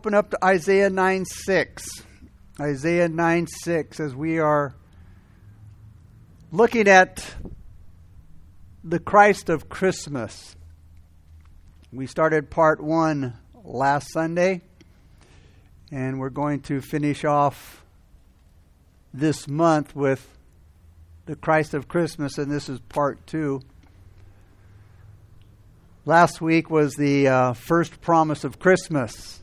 [0.00, 1.86] open up to Isaiah 9 6.
[2.58, 4.74] Isaiah 9 6, as we are
[6.50, 7.22] looking at
[8.82, 10.56] the Christ of Christmas.
[11.92, 14.62] We started part one last Sunday,
[15.92, 17.84] and we're going to finish off
[19.12, 20.26] this month with
[21.26, 23.60] the Christ of Christmas, and this is part two.
[26.06, 29.39] Last week was the uh, first promise of Christmas,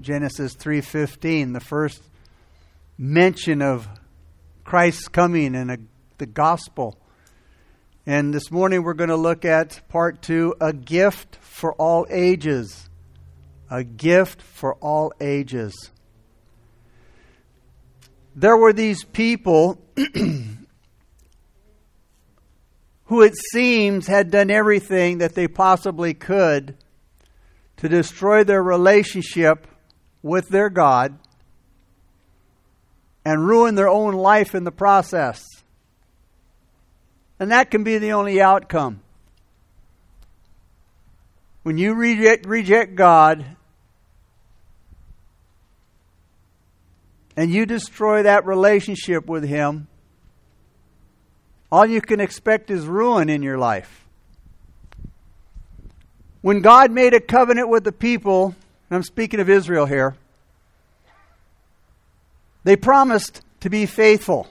[0.00, 2.02] Genesis 3:15, the first
[2.96, 3.88] mention of
[4.64, 5.78] Christ's coming and a,
[6.18, 6.98] the gospel.
[8.06, 12.88] And this morning we're going to look at part 2, a gift for all ages.
[13.70, 15.90] A gift for all ages.
[18.34, 19.82] There were these people
[23.06, 26.76] who it seems had done everything that they possibly could
[27.78, 29.66] to destroy their relationship
[30.28, 31.18] with their God
[33.24, 35.44] and ruin their own life in the process.
[37.40, 39.00] And that can be the only outcome.
[41.62, 43.44] When you reject, reject God
[47.36, 49.88] and you destroy that relationship with Him,
[51.70, 54.06] all you can expect is ruin in your life.
[56.40, 58.54] When God made a covenant with the people,
[58.90, 60.16] and I'm speaking of Israel here,
[62.64, 64.48] they promised to be faithful,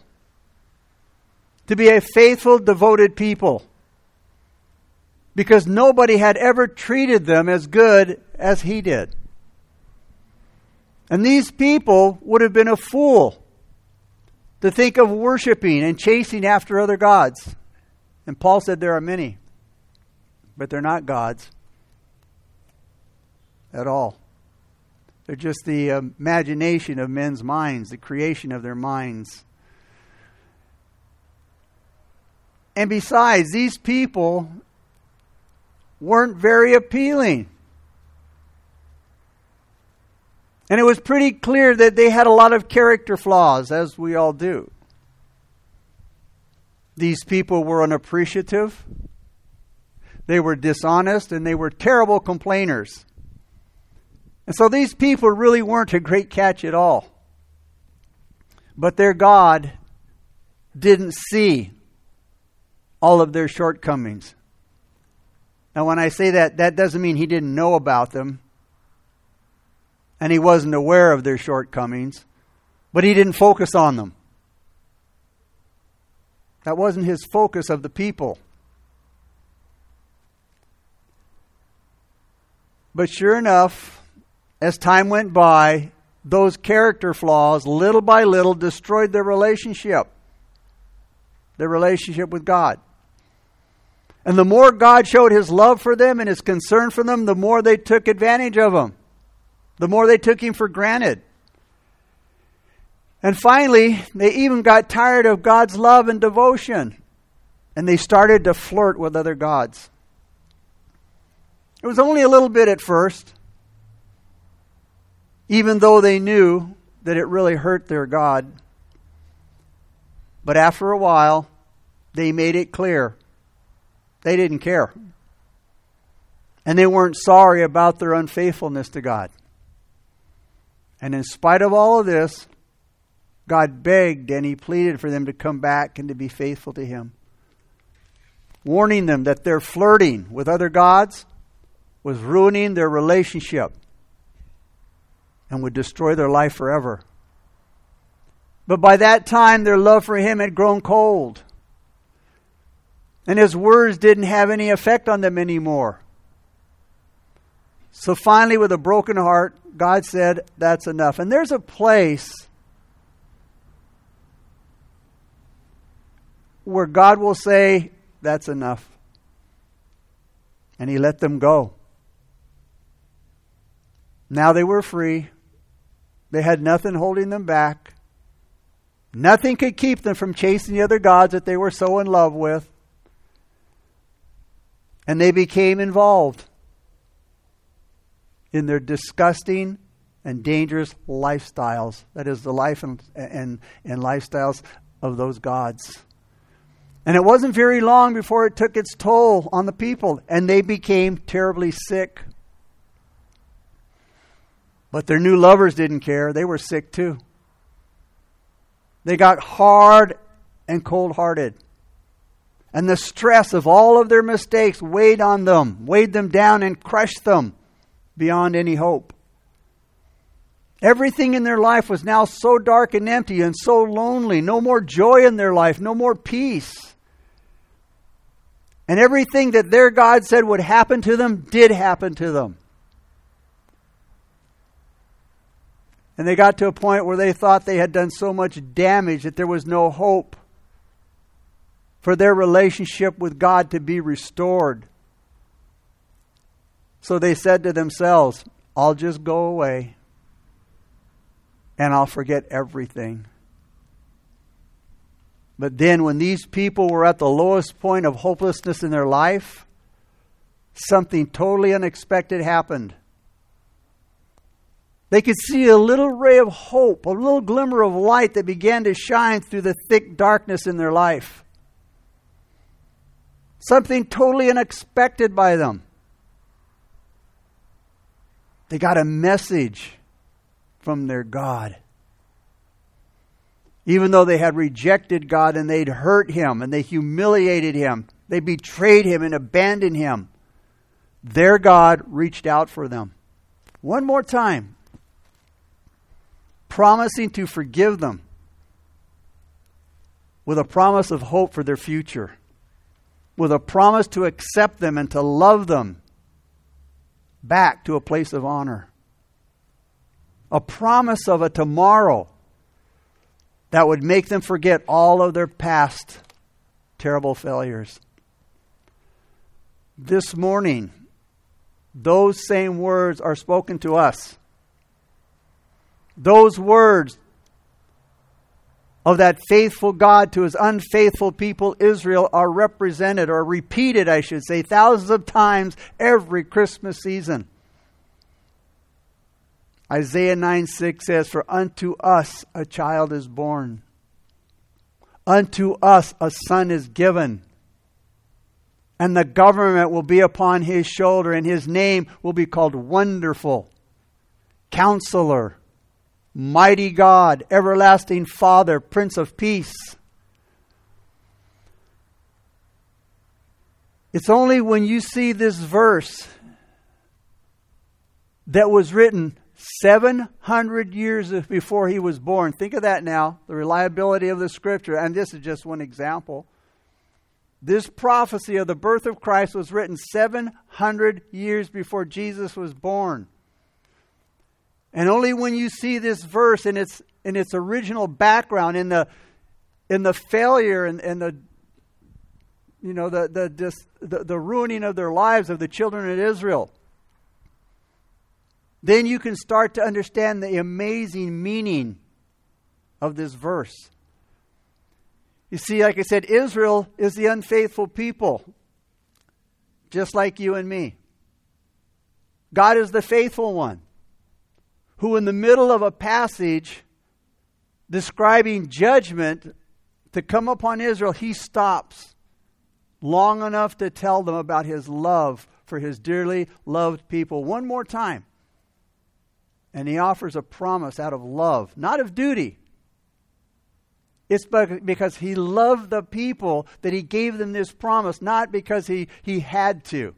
[1.67, 3.63] to be a faithful, devoted people,
[5.35, 9.15] because nobody had ever treated them as good as He did.
[11.09, 13.43] And these people would have been a fool
[14.61, 17.55] to think of worshiping and chasing after other gods.
[18.25, 19.37] And Paul said there are many,
[20.57, 21.49] but they're not gods
[23.71, 24.17] at all.
[25.27, 29.43] They're just the um, imagination of men's minds, the creation of their minds.
[32.77, 34.49] And besides, these people
[35.99, 37.49] weren't very appealing.
[40.69, 44.15] And it was pretty clear that they had a lot of character flaws, as we
[44.15, 44.71] all do.
[46.95, 48.85] These people were unappreciative,
[50.25, 53.05] they were dishonest, and they were terrible complainers.
[54.47, 57.05] And so these people really weren't a great catch at all.
[58.77, 59.73] But their God
[60.77, 61.71] didn't see
[63.01, 64.35] all of their shortcomings.
[65.75, 68.39] Now, when I say that, that doesn't mean he didn't know about them
[70.19, 72.25] and he wasn't aware of their shortcomings,
[72.93, 74.15] but he didn't focus on them.
[76.63, 78.39] That wasn't his focus of the people.
[82.95, 84.01] But sure enough,
[84.61, 85.91] as time went by,
[86.25, 90.07] those character flaws, little by little, destroyed their relationship,
[91.57, 92.79] their relationship with God.
[94.25, 97.35] And the more God showed his love for them and his concern for them, the
[97.35, 98.93] more they took advantage of him
[99.77, 101.21] the more they took him for granted.
[103.21, 107.01] And finally, they even got tired of God's love and devotion,
[107.75, 109.89] and they started to flirt with other gods.
[111.81, 113.33] It was only a little bit at first,
[115.49, 118.51] even though they knew that it really hurt their God.
[120.43, 121.47] But after a while,
[122.13, 123.15] they made it clear
[124.23, 124.93] they didn't care.
[126.65, 129.29] And they weren't sorry about their unfaithfulness to God.
[130.99, 132.47] And in spite of all of this,
[133.47, 136.85] God begged and he pleaded for them to come back and to be faithful to
[136.85, 137.13] him,
[138.65, 141.25] warning them that their flirting with other gods
[142.03, 143.71] was ruining their relationship
[145.49, 147.01] and would destroy their life forever.
[148.67, 151.41] But by that time, their love for him had grown cold.
[153.25, 156.01] And his words didn't have any effect on them anymore.
[157.91, 161.19] So finally, with a broken heart, God said, That's enough.
[161.19, 162.47] And there's a place
[166.63, 167.91] where God will say,
[168.21, 168.87] That's enough.
[170.77, 171.73] And He let them go.
[174.29, 175.29] Now they were free.
[176.31, 177.93] They had nothing holding them back.
[179.13, 182.33] Nothing could keep them from chasing the other gods that they were so in love
[182.33, 182.69] with.
[185.07, 186.43] And they became involved
[188.51, 189.77] in their disgusting
[190.25, 192.03] and dangerous lifestyles.
[192.13, 194.61] That is, the life and, and, and lifestyles
[195.01, 196.03] of those gods.
[197.05, 200.61] And it wasn't very long before it took its toll on the people, and they
[200.61, 202.19] became terribly sick.
[204.97, 206.33] But their new lovers didn't care.
[206.33, 207.19] They were sick too.
[209.05, 210.17] They got hard
[210.67, 211.53] and cold hearted.
[212.73, 216.83] And the stress of all of their mistakes weighed on them, weighed them down, and
[216.83, 217.53] crushed them
[218.17, 219.13] beyond any hope.
[220.81, 224.41] Everything in their life was now so dark and empty and so lonely.
[224.41, 226.95] No more joy in their life, no more peace.
[228.87, 232.57] And everything that their God said would happen to them did happen to them.
[236.17, 239.23] And they got to a point where they thought they had done so much damage
[239.23, 240.35] that there was no hope
[242.01, 244.85] for their relationship with God to be restored.
[247.01, 248.43] So they said to themselves,
[248.75, 249.95] I'll just go away
[251.77, 253.25] and I'll forget everything.
[255.59, 259.65] But then, when these people were at the lowest point of hopelessness in their life,
[260.73, 262.93] something totally unexpected happened.
[265.09, 268.83] They could see a little ray of hope, a little glimmer of light that began
[268.83, 271.43] to shine through the thick darkness in their life.
[273.59, 275.83] Something totally unexpected by them.
[278.69, 279.97] They got a message
[280.79, 281.77] from their God.
[283.85, 288.41] Even though they had rejected God and they'd hurt him and they humiliated him, they
[288.41, 290.27] betrayed him and abandoned him,
[291.23, 293.13] their God reached out for them.
[293.79, 294.76] One more time
[296.69, 298.21] promising to forgive them
[300.45, 302.37] with a promise of hope for their future,
[303.35, 306.01] with a promise to accept them and to love them
[307.43, 308.89] back to a place of honor,
[310.51, 312.27] a promise of a tomorrow
[313.71, 316.19] that would make them forget all of their past
[316.97, 317.99] terrible failures.
[319.97, 320.91] This morning,
[321.93, 324.37] those same words are spoken to us.
[326.17, 327.19] Those words
[329.07, 334.43] of that faithful God to his unfaithful people Israel are represented or repeated, I should
[334.45, 337.47] say, thousands of times every Christmas season.
[339.89, 343.81] Isaiah 9 6 says, For unto us a child is born,
[345.25, 347.43] unto us a son is given,
[348.99, 353.69] and the government will be upon his shoulder, and his name will be called Wonderful,
[354.69, 355.57] Counselor
[356.39, 359.73] Mighty God, Everlasting Father, Prince of Peace.
[364.13, 366.27] It's only when you see this verse
[368.45, 369.35] that was written
[369.81, 372.53] 700 years before he was born.
[372.53, 374.95] Think of that now, the reliability of the scripture.
[374.95, 376.45] And this is just one example.
[377.63, 383.25] This prophecy of the birth of Christ was written 700 years before Jesus was born.
[384.97, 389.07] And only when you see this verse in its in its original background, in the
[389.91, 391.35] in the failure and, and the
[392.81, 396.17] you know the the, dis, the the ruining of their lives of the children of
[396.17, 396.71] Israel,
[398.81, 401.99] then you can start to understand the amazing meaning
[402.99, 403.91] of this verse.
[405.51, 408.43] You see, like I said, Israel is the unfaithful people,
[409.91, 410.95] just like you and me.
[412.51, 413.81] God is the faithful one
[414.97, 416.83] who, in the middle of a passage
[417.89, 419.55] describing judgment
[420.11, 422.15] to come upon Israel, he stops
[423.01, 427.83] long enough to tell them about his love for his dearly loved people one more
[427.83, 428.25] time.
[429.73, 432.57] And he offers a promise out of love, not of duty.
[434.29, 439.07] It's because he loved the people that he gave them this promise, not because he,
[439.21, 440.15] he had to.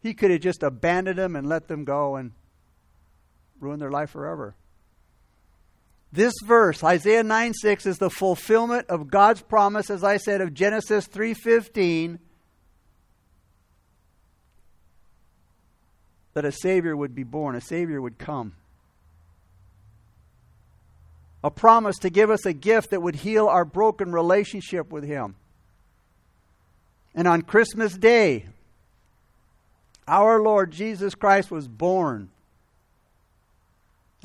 [0.00, 2.32] He could have just abandoned them and let them go and
[3.60, 4.54] ruin their life forever.
[6.14, 10.54] This verse, Isaiah 9 6, is the fulfillment of God's promise, as I said, of
[10.54, 12.20] Genesis 3.15,
[16.34, 18.54] that a Savior would be born, a Savior would come.
[21.42, 25.34] A promise to give us a gift that would heal our broken relationship with Him.
[27.12, 28.46] And on Christmas Day,
[30.06, 32.30] our Lord Jesus Christ was born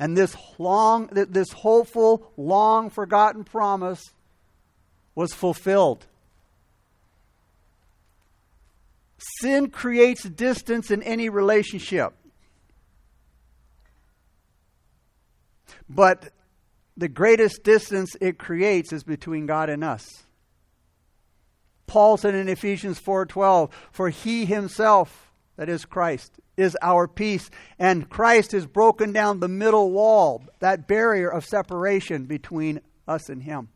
[0.00, 4.02] and this long, this hopeful, long forgotten promise
[5.14, 6.06] was fulfilled.
[9.40, 12.14] Sin creates distance in any relationship.
[15.86, 16.32] But
[16.96, 20.06] the greatest distance it creates is between God and us.
[21.86, 25.29] Paul said in Ephesians 4:12, "For he himself
[25.60, 27.50] that is Christ, is our peace.
[27.78, 33.42] And Christ has broken down the middle wall, that barrier of separation between us and
[33.42, 33.68] Him.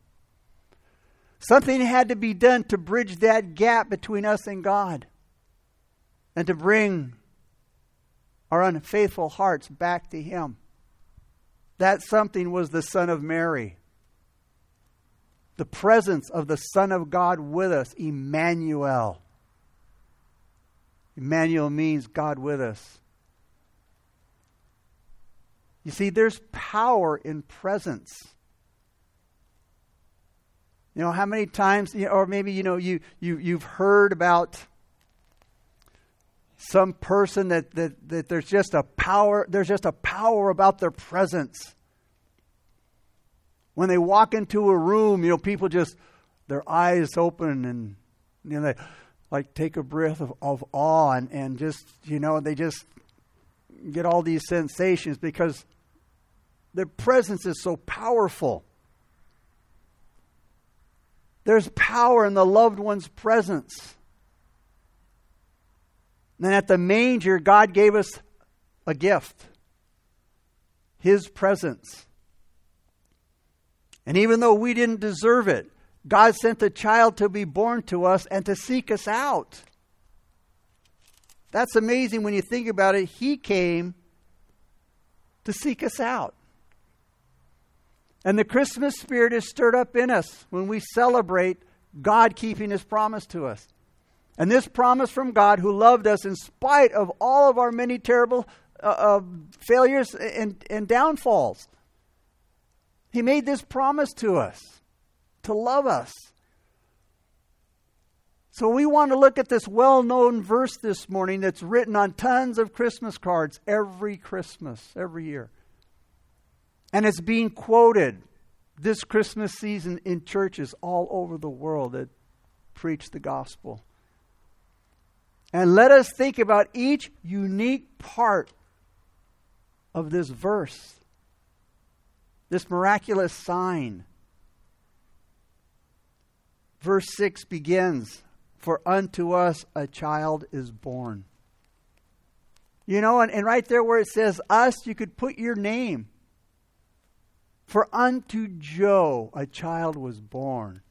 [1.37, 5.05] Something had to be done to bridge that gap between us and God
[6.35, 7.13] and to bring
[8.49, 10.57] our unfaithful hearts back to Him.
[11.77, 13.77] That something was the Son of Mary.
[15.57, 19.21] The presence of the Son of God with us, Emmanuel.
[21.17, 22.99] Emmanuel means God with us.
[25.83, 28.27] You see, there's power in presence.
[30.95, 34.57] You know, how many times, you or maybe, you know, you, you, you've heard about
[36.57, 40.91] some person that, that, that there's just a power, there's just a power about their
[40.91, 41.75] presence.
[43.73, 45.95] When they walk into a room, you know, people just,
[46.47, 47.95] their eyes open and,
[48.45, 48.81] you know, they
[49.31, 52.85] like take a breath of, of awe and, and just, you know, they just
[53.91, 55.65] get all these sensations because
[56.73, 58.63] their presence is so powerful.
[61.43, 63.95] There's power in the loved one's presence.
[66.37, 68.19] And then at the manger, God gave us
[68.85, 69.45] a gift
[70.99, 72.05] His presence.
[74.05, 75.71] And even though we didn't deserve it,
[76.07, 79.61] God sent a child to be born to us and to seek us out.
[81.51, 83.05] That's amazing when you think about it.
[83.05, 83.95] He came
[85.45, 86.35] to seek us out.
[88.23, 91.57] And the Christmas spirit is stirred up in us when we celebrate
[92.01, 93.67] God keeping his promise to us.
[94.37, 97.99] And this promise from God, who loved us in spite of all of our many
[97.99, 98.47] terrible
[98.83, 99.21] uh, uh,
[99.59, 101.69] failures and, and downfalls,
[103.13, 104.74] He made this promise to us
[105.45, 106.13] to love us.
[108.51, 112.13] So we want to look at this well known verse this morning that's written on
[112.13, 115.49] tons of Christmas cards every Christmas, every year.
[116.93, 118.21] And it's being quoted
[118.79, 122.09] this Christmas season in churches all over the world that
[122.73, 123.83] preach the gospel.
[125.51, 128.51] And let us think about each unique part
[129.93, 130.95] of this verse,
[132.49, 134.05] this miraculous sign.
[136.85, 138.21] Verse 6 begins
[138.59, 141.25] For unto us a child is born.
[142.85, 146.09] You know, and, and right there where it says us, you could put your name.
[147.65, 150.81] For unto Joe a child was born.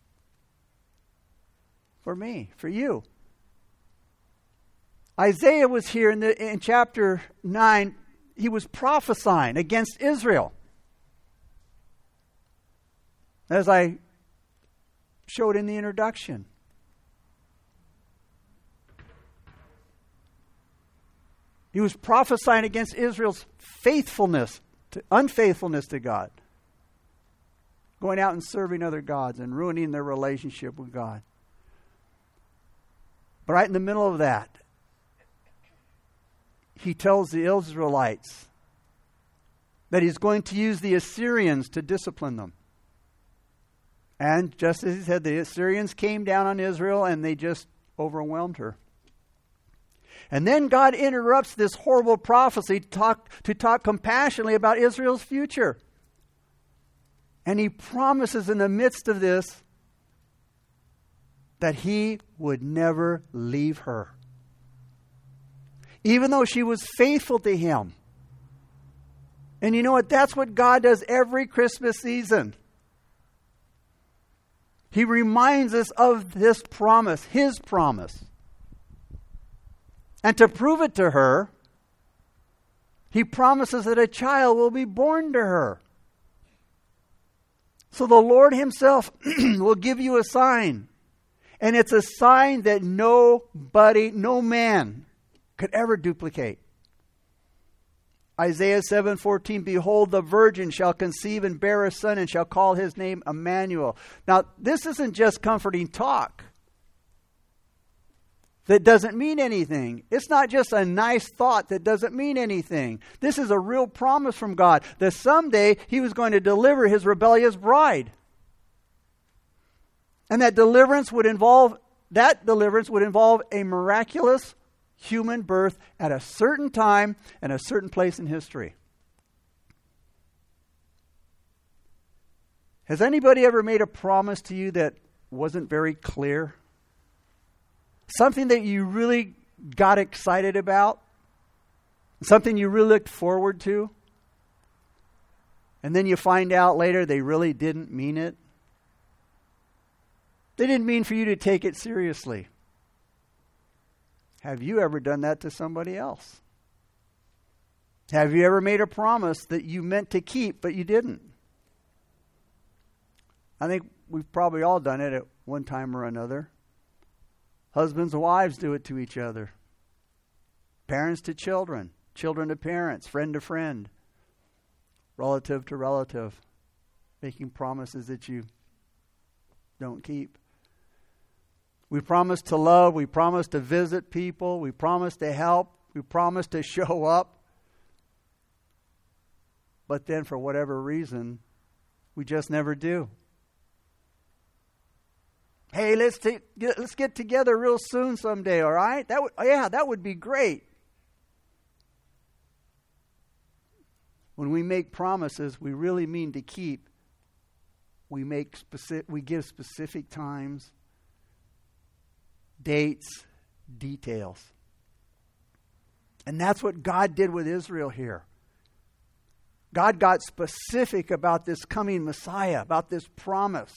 [2.03, 3.05] For me, for you.
[5.19, 7.95] Isaiah was here in, the, in chapter 9.
[8.35, 10.53] He was prophesying against Israel.
[13.49, 13.99] As I
[15.27, 16.47] showed in the introduction.
[21.73, 24.61] He was prophesying against Israel's faithfulness,
[24.93, 26.31] to, unfaithfulness to God
[28.05, 31.23] going out and serving other gods and ruining their relationship with God.
[33.47, 34.59] But right in the middle of that,
[36.75, 38.49] he tells the Israelites
[39.89, 42.53] that he's going to use the Assyrians to discipline them.
[44.19, 47.67] And just as he said, the Assyrians came down on Israel and they just
[47.99, 48.77] overwhelmed her.
[50.31, 55.79] And then God interrupts this horrible prophecy to talk, to talk compassionately about Israel's future.
[57.45, 59.63] And he promises in the midst of this
[61.61, 64.11] that he would never leave her.
[66.03, 67.95] Even though she was faithful to him.
[69.61, 70.09] And you know what?
[70.09, 72.55] That's what God does every Christmas season.
[74.95, 78.25] He reminds us of this promise, his promise.
[80.23, 81.51] And to prove it to her,
[83.11, 85.81] he promises that a child will be born to her.
[87.91, 89.11] So the Lord Himself
[89.59, 90.87] will give you a sign.
[91.61, 95.07] And it's a sign that nobody, no man
[95.57, 96.61] could ever duplicate.
[98.41, 102.97] Isaiah 7:14 Behold the virgin shall conceive and bear a son and shall call his
[102.97, 103.97] name Emmanuel.
[104.27, 106.45] Now this isn't just comforting talk
[108.67, 110.05] that doesn't mean anything.
[110.11, 113.01] It's not just a nice thought that doesn't mean anything.
[113.21, 117.05] This is a real promise from God that someday He was going to deliver His
[117.05, 118.11] rebellious bride.
[120.31, 121.77] And that deliverance would involve,
[122.11, 124.55] that deliverance would involve a miraculous
[125.05, 128.75] human birth at a certain time and a certain place in history.
[132.85, 134.95] Has anybody ever made a promise to you that
[135.31, 136.55] wasn't very clear?
[138.09, 139.35] Something that you really
[139.75, 141.01] got excited about,
[142.23, 143.91] something you really looked forward to,
[145.83, 148.37] and then you find out later they really didn't mean it?
[150.57, 152.49] They didn't mean for you to take it seriously.
[154.45, 156.43] Have you ever done that to somebody else?
[158.13, 161.23] Have you ever made a promise that you meant to keep, but you didn't?
[163.59, 166.51] I think we've probably all done it at one time or another.
[167.71, 169.51] Husbands and wives do it to each other,
[170.89, 173.89] parents to children, children to parents, friend to friend,
[175.17, 176.39] relative to relative,
[177.23, 178.45] making promises that you
[179.81, 180.37] don't keep.
[181.95, 186.49] We promise to love, we promise to visit people, we promise to help, we promise
[186.49, 187.39] to show up.
[189.87, 191.39] But then, for whatever reason,
[192.17, 193.11] we just never do.
[195.73, 199.07] Hey, let's t- get, let's get together real soon someday, all right?
[199.07, 200.65] That would, yeah, that would be great.
[204.35, 206.89] When we make promises we really mean to keep,
[208.09, 210.73] we make specific, we give specific times,
[212.65, 213.25] dates,
[213.79, 214.43] details.
[216.27, 218.25] And that's what God did with Israel here.
[219.75, 223.75] God got specific about this coming Messiah, about this promise.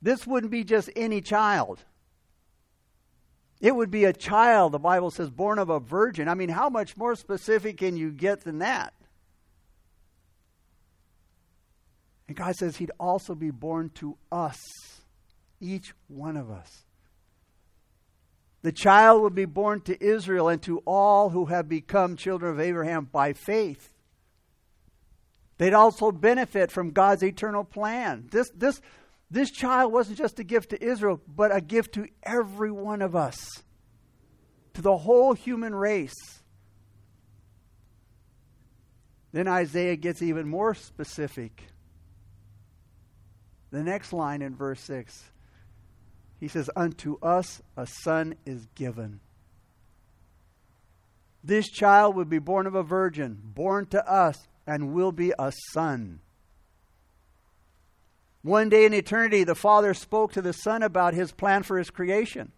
[0.00, 1.84] This wouldn't be just any child.
[3.60, 6.28] It would be a child, the Bible says, born of a virgin.
[6.28, 8.94] I mean, how much more specific can you get than that?
[12.28, 14.58] And God says He'd also be born to us,
[15.60, 16.85] each one of us.
[18.66, 22.58] The child would be born to Israel and to all who have become children of
[22.58, 23.94] Abraham by faith.
[25.58, 28.26] They'd also benefit from God's eternal plan.
[28.32, 28.80] This, this,
[29.30, 33.14] this child wasn't just a gift to Israel, but a gift to every one of
[33.14, 33.38] us,
[34.74, 36.42] to the whole human race.
[39.30, 41.62] Then Isaiah gets even more specific.
[43.70, 45.22] The next line in verse 6
[46.38, 49.20] he says, Unto us a son is given.
[51.42, 55.52] This child will be born of a virgin, born to us, and will be a
[55.72, 56.20] son.
[58.42, 61.90] One day in eternity, the Father spoke to the Son about his plan for his
[61.90, 62.52] creation.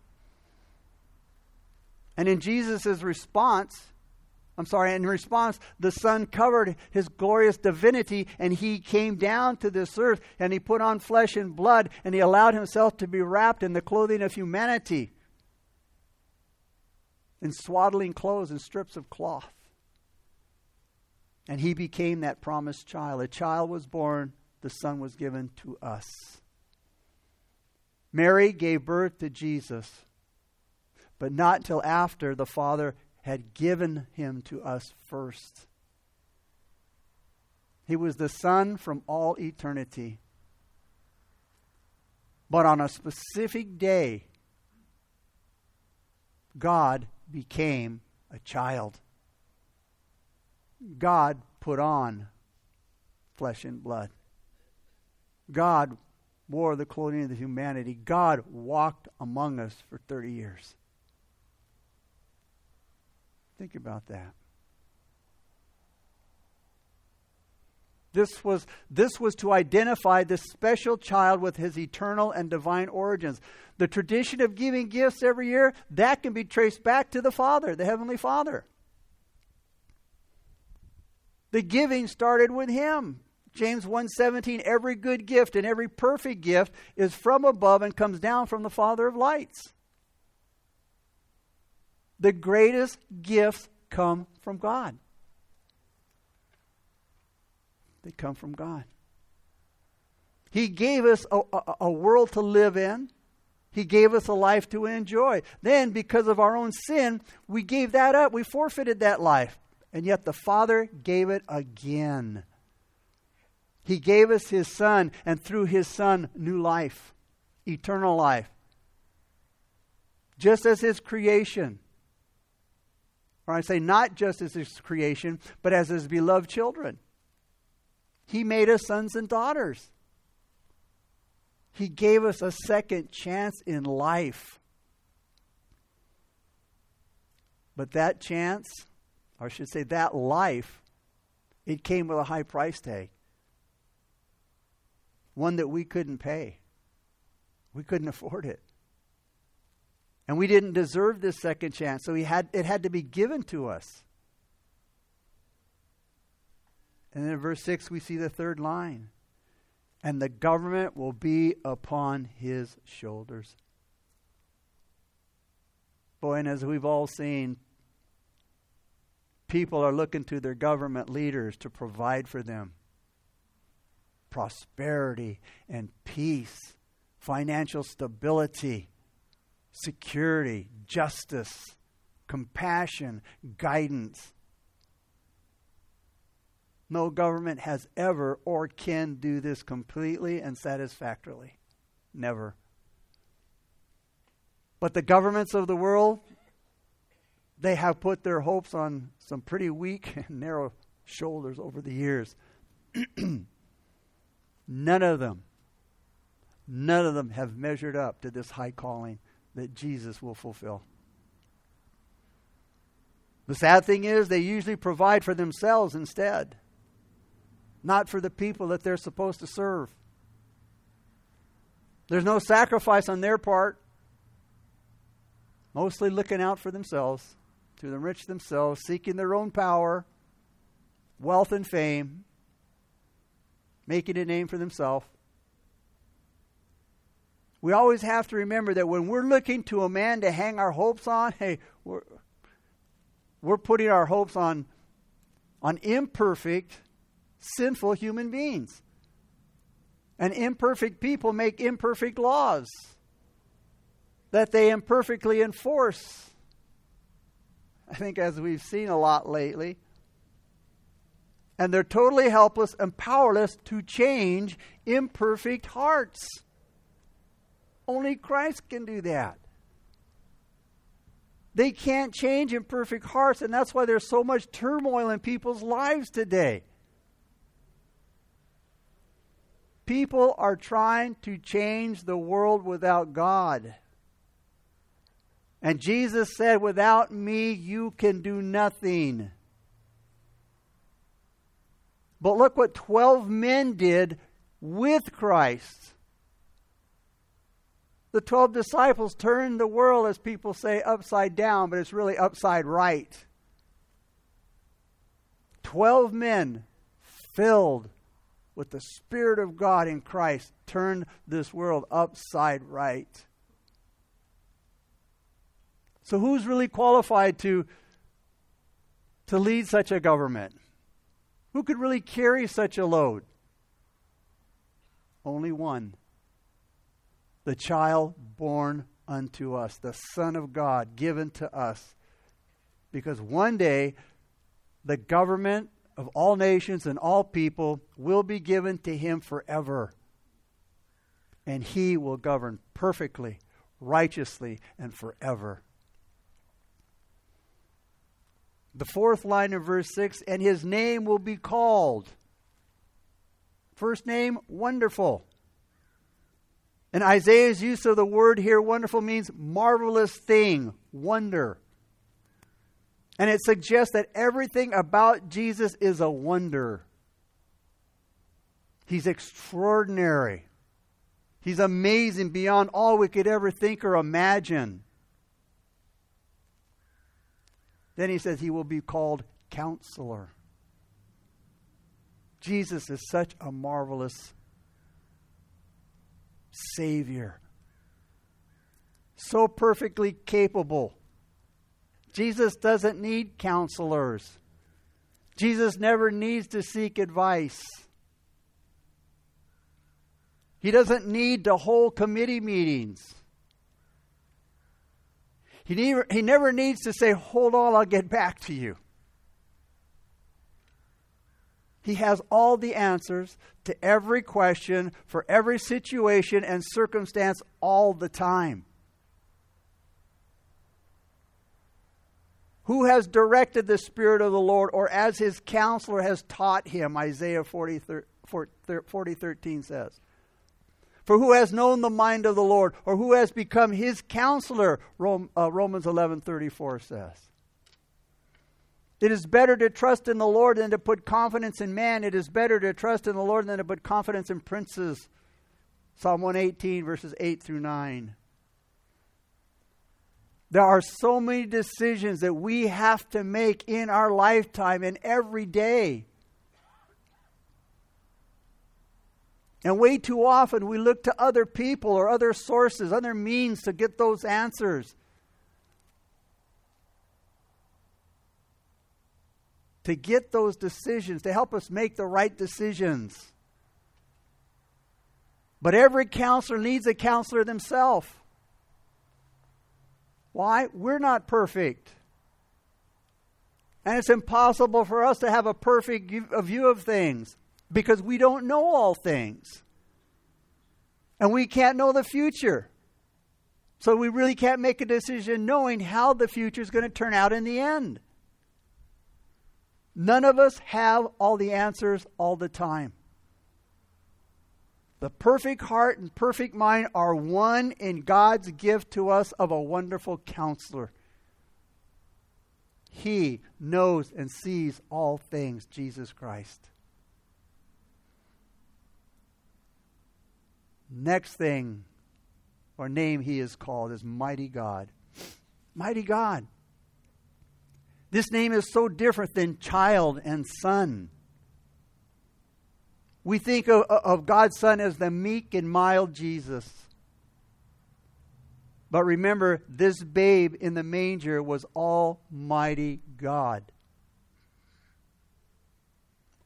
[2.16, 3.86] And in Jesus' response,
[4.58, 9.70] I'm sorry, in response, the Son covered his glorious divinity and he came down to
[9.70, 13.22] this earth and he put on flesh and blood and he allowed himself to be
[13.22, 15.12] wrapped in the clothing of humanity
[17.40, 19.52] in swaddling clothes and strips of cloth.
[21.48, 23.22] And he became that promised child.
[23.22, 26.40] A child was born the Son was given to us.
[28.12, 30.04] Mary gave birth to Jesus,
[31.20, 35.66] but not till after the Father had given him to us first.
[37.86, 40.18] He was the Son from all eternity.
[42.50, 44.24] But on a specific day,
[46.58, 48.00] God became
[48.30, 49.00] a child.
[50.98, 52.28] God put on
[53.36, 54.10] flesh and blood.
[55.50, 55.96] God
[56.48, 57.94] wore the clothing of the humanity.
[57.94, 60.74] God walked among us for 30 years.
[63.58, 64.34] Think about that.
[68.12, 73.40] This was, this was to identify this special child with his eternal and divine origins.
[73.76, 77.76] The tradition of giving gifts every year, that can be traced back to the Father,
[77.76, 78.64] the Heavenly Father.
[81.50, 83.20] The giving started with him.
[83.54, 88.46] James 1:17 every good gift and every perfect gift is from above and comes down
[88.46, 89.72] from the Father of lights.
[92.20, 94.96] The greatest gifts come from God.
[98.02, 98.84] They come from God.
[100.50, 103.10] He gave us a, a, a, world to live in.
[103.70, 105.42] He gave us a life to enjoy.
[105.62, 108.32] Then, because of our own sin, we gave that up.
[108.32, 109.58] We forfeited that life.
[109.92, 112.44] And yet the Father gave it again.
[113.84, 117.14] He gave us His Son, and through His Son, new life,
[117.66, 118.50] eternal life.
[120.38, 121.78] Just as His creation.
[123.48, 126.98] Or I say, not just as His creation, but as His beloved children.
[128.26, 129.90] He made us sons and daughters.
[131.72, 134.60] He gave us a second chance in life.
[137.74, 138.66] But that chance,
[139.40, 140.82] or I should say that life,
[141.64, 143.08] it came with a high price tag
[145.38, 146.58] one that we couldn't pay.
[147.72, 148.60] We couldn't afford it.
[150.28, 153.42] And we didn't deserve this second chance, so he had, it had to be given
[153.44, 154.04] to us.
[157.14, 159.08] And then in verse 6, we see the third line.
[160.04, 163.56] And the government will be upon his shoulders.
[166.20, 167.56] Boy, and as we've all seen,
[169.48, 172.74] people are looking to their government leaders to provide for them
[174.30, 176.76] prosperity and peace,
[177.18, 178.90] financial stability,
[179.72, 181.76] security, justice,
[182.26, 183.22] compassion,
[183.56, 184.32] guidance.
[186.90, 191.58] No government has ever or can do this completely and satisfactorily.
[192.14, 192.54] Never.
[194.80, 196.20] But the governments of the world,
[197.60, 200.72] they have put their hopes on some pretty weak and narrow
[201.04, 202.36] shoulders over the years.
[204.68, 205.42] none of them,
[206.66, 209.18] none of them have measured up to this high calling
[209.58, 210.82] that Jesus will fulfill.
[213.46, 216.56] The sad thing is, they usually provide for themselves instead,
[217.82, 219.90] not for the people that they're supposed to serve.
[222.08, 223.80] There's no sacrifice on their part,
[225.74, 227.36] mostly looking out for themselves,
[227.80, 230.04] to enrich themselves, seeking their own power,
[231.20, 232.24] wealth, and fame,
[233.86, 235.06] making a name for themselves.
[237.60, 240.70] We always have to remember that when we're looking to a man to hang our
[240.70, 242.02] hopes on, hey, we're,
[243.42, 244.66] we're putting our hopes on,
[245.60, 246.78] on imperfect,
[247.40, 248.82] sinful human beings.
[250.18, 252.68] And imperfect people make imperfect laws
[254.30, 256.30] that they imperfectly enforce.
[257.90, 259.78] I think, as we've seen a lot lately,
[261.58, 266.28] and they're totally helpless and powerless to change imperfect hearts.
[267.88, 269.38] Only Christ can do that.
[271.54, 276.10] They can't change imperfect hearts, and that's why there's so much turmoil in people's lives
[276.10, 276.62] today.
[279.86, 283.74] People are trying to change the world without God.
[285.62, 289.30] And Jesus said, Without me, you can do nothing.
[292.20, 294.18] But look what 12 men did
[294.60, 295.94] with Christ.
[298.12, 302.64] The 12 disciples turned the world, as people say, upside down, but it's really upside
[302.64, 303.24] right.
[305.62, 306.64] 12 men
[307.02, 307.90] filled
[308.54, 313.24] with the Spirit of God in Christ turned this world upside right.
[316.02, 317.66] So, who's really qualified to,
[319.26, 320.54] to lead such a government?
[321.52, 323.24] Who could really carry such a load?
[325.24, 325.94] Only one
[327.48, 331.94] the child born unto us, the Son of God given to us.
[332.92, 333.94] Because one day,
[334.84, 339.94] the government of all nations and all people will be given to him forever.
[341.46, 343.38] And he will govern perfectly,
[343.80, 345.62] righteously, and forever.
[348.74, 352.10] The fourth line of verse 6 and his name will be called.
[353.74, 355.24] First name, wonderful.
[356.92, 361.58] And Isaiah's use of the word here, wonderful, means marvelous thing, wonder.
[363.18, 366.84] And it suggests that everything about Jesus is a wonder.
[368.86, 370.46] He's extraordinary.
[371.40, 374.82] He's amazing beyond all we could ever think or imagine.
[377.96, 380.32] Then he says he will be called counselor.
[382.40, 384.32] Jesus is such a marvelous
[386.74, 387.40] Savior.
[389.16, 390.94] So perfectly capable.
[392.12, 394.38] Jesus doesn't need counselors.
[395.36, 397.62] Jesus never needs to seek advice.
[400.60, 403.14] He doesn't need to hold committee meetings.
[405.64, 408.76] He never, he never needs to say, Hold on, I'll get back to you.
[411.88, 418.10] He has all the answers to every question for every situation and circumstance all the
[418.10, 418.66] time.
[422.64, 426.94] Who has directed the Spirit of the Lord, or as his counselor has taught him,
[426.94, 427.80] Isaiah 40,
[428.26, 429.98] 40 13 says.
[431.04, 434.78] For who has known the mind of the Lord, or who has become his counselor?
[435.00, 437.27] Uh, Romans 11 34 says.
[439.00, 442.02] It is better to trust in the Lord than to put confidence in man.
[442.02, 445.08] It is better to trust in the Lord than to put confidence in princes.
[445.96, 448.14] Psalm 118, verses 8 through 9.
[450.50, 455.44] There are so many decisions that we have to make in our lifetime and every
[455.44, 456.06] day.
[459.64, 463.72] And way too often we look to other people or other sources, other means to
[463.72, 464.94] get those answers.
[469.88, 473.32] To get those decisions, to help us make the right decisions.
[475.62, 478.06] But every counselor needs a counselor themselves.
[480.32, 480.66] Why?
[480.74, 481.94] We're not perfect.
[483.86, 487.38] And it's impossible for us to have a perfect view of things
[487.72, 489.62] because we don't know all things.
[491.18, 492.68] And we can't know the future.
[493.78, 497.14] So we really can't make a decision knowing how the future is going to turn
[497.14, 498.00] out in the end.
[500.00, 502.92] None of us have all the answers all the time.
[505.00, 509.60] The perfect heart and perfect mind are one in God's gift to us of a
[509.60, 510.92] wonderful counselor.
[512.92, 516.70] He knows and sees all things, Jesus Christ.
[520.88, 521.82] Next thing
[522.76, 524.92] or name he is called is Mighty God.
[525.74, 526.46] Mighty God.
[528.10, 531.10] This name is so different than child and son.
[533.24, 536.66] We think of, of God's Son as the meek and mild Jesus.
[538.90, 543.64] But remember, this babe in the manger was Almighty God.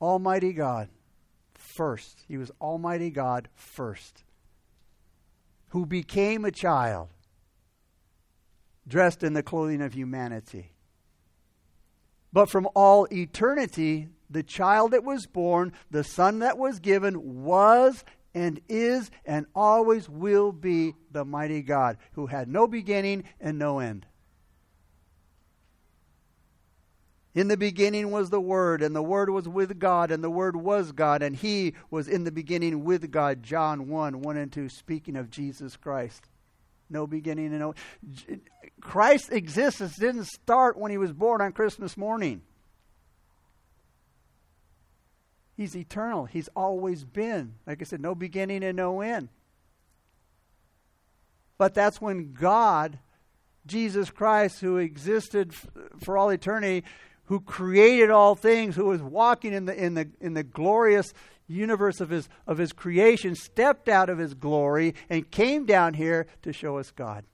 [0.00, 0.88] Almighty God
[1.54, 2.24] first.
[2.26, 4.24] He was Almighty God first
[5.72, 7.08] who became a child,
[8.86, 10.71] dressed in the clothing of humanity.
[12.32, 18.04] But from all eternity, the child that was born, the son that was given, was
[18.34, 23.78] and is and always will be the mighty God who had no beginning and no
[23.78, 24.06] end.
[27.34, 30.54] In the beginning was the Word, and the Word was with God, and the Word
[30.54, 33.42] was God, and He was in the beginning with God.
[33.42, 36.28] John 1 1 and 2, speaking of Jesus Christ.
[36.92, 37.74] No beginning and no.
[38.80, 42.42] Christ's existence didn't start when He was born on Christmas morning.
[45.56, 46.24] He's eternal.
[46.24, 47.54] He's always been.
[47.66, 49.28] Like I said, no beginning and no end.
[51.58, 52.98] But that's when God,
[53.66, 55.54] Jesus Christ, who existed
[56.02, 56.84] for all eternity,
[57.26, 61.14] who created all things, who was walking in the, in the, in the glorious
[61.52, 66.26] universe of his, of his creation, stepped out of his glory and came down here
[66.42, 67.24] to show us God.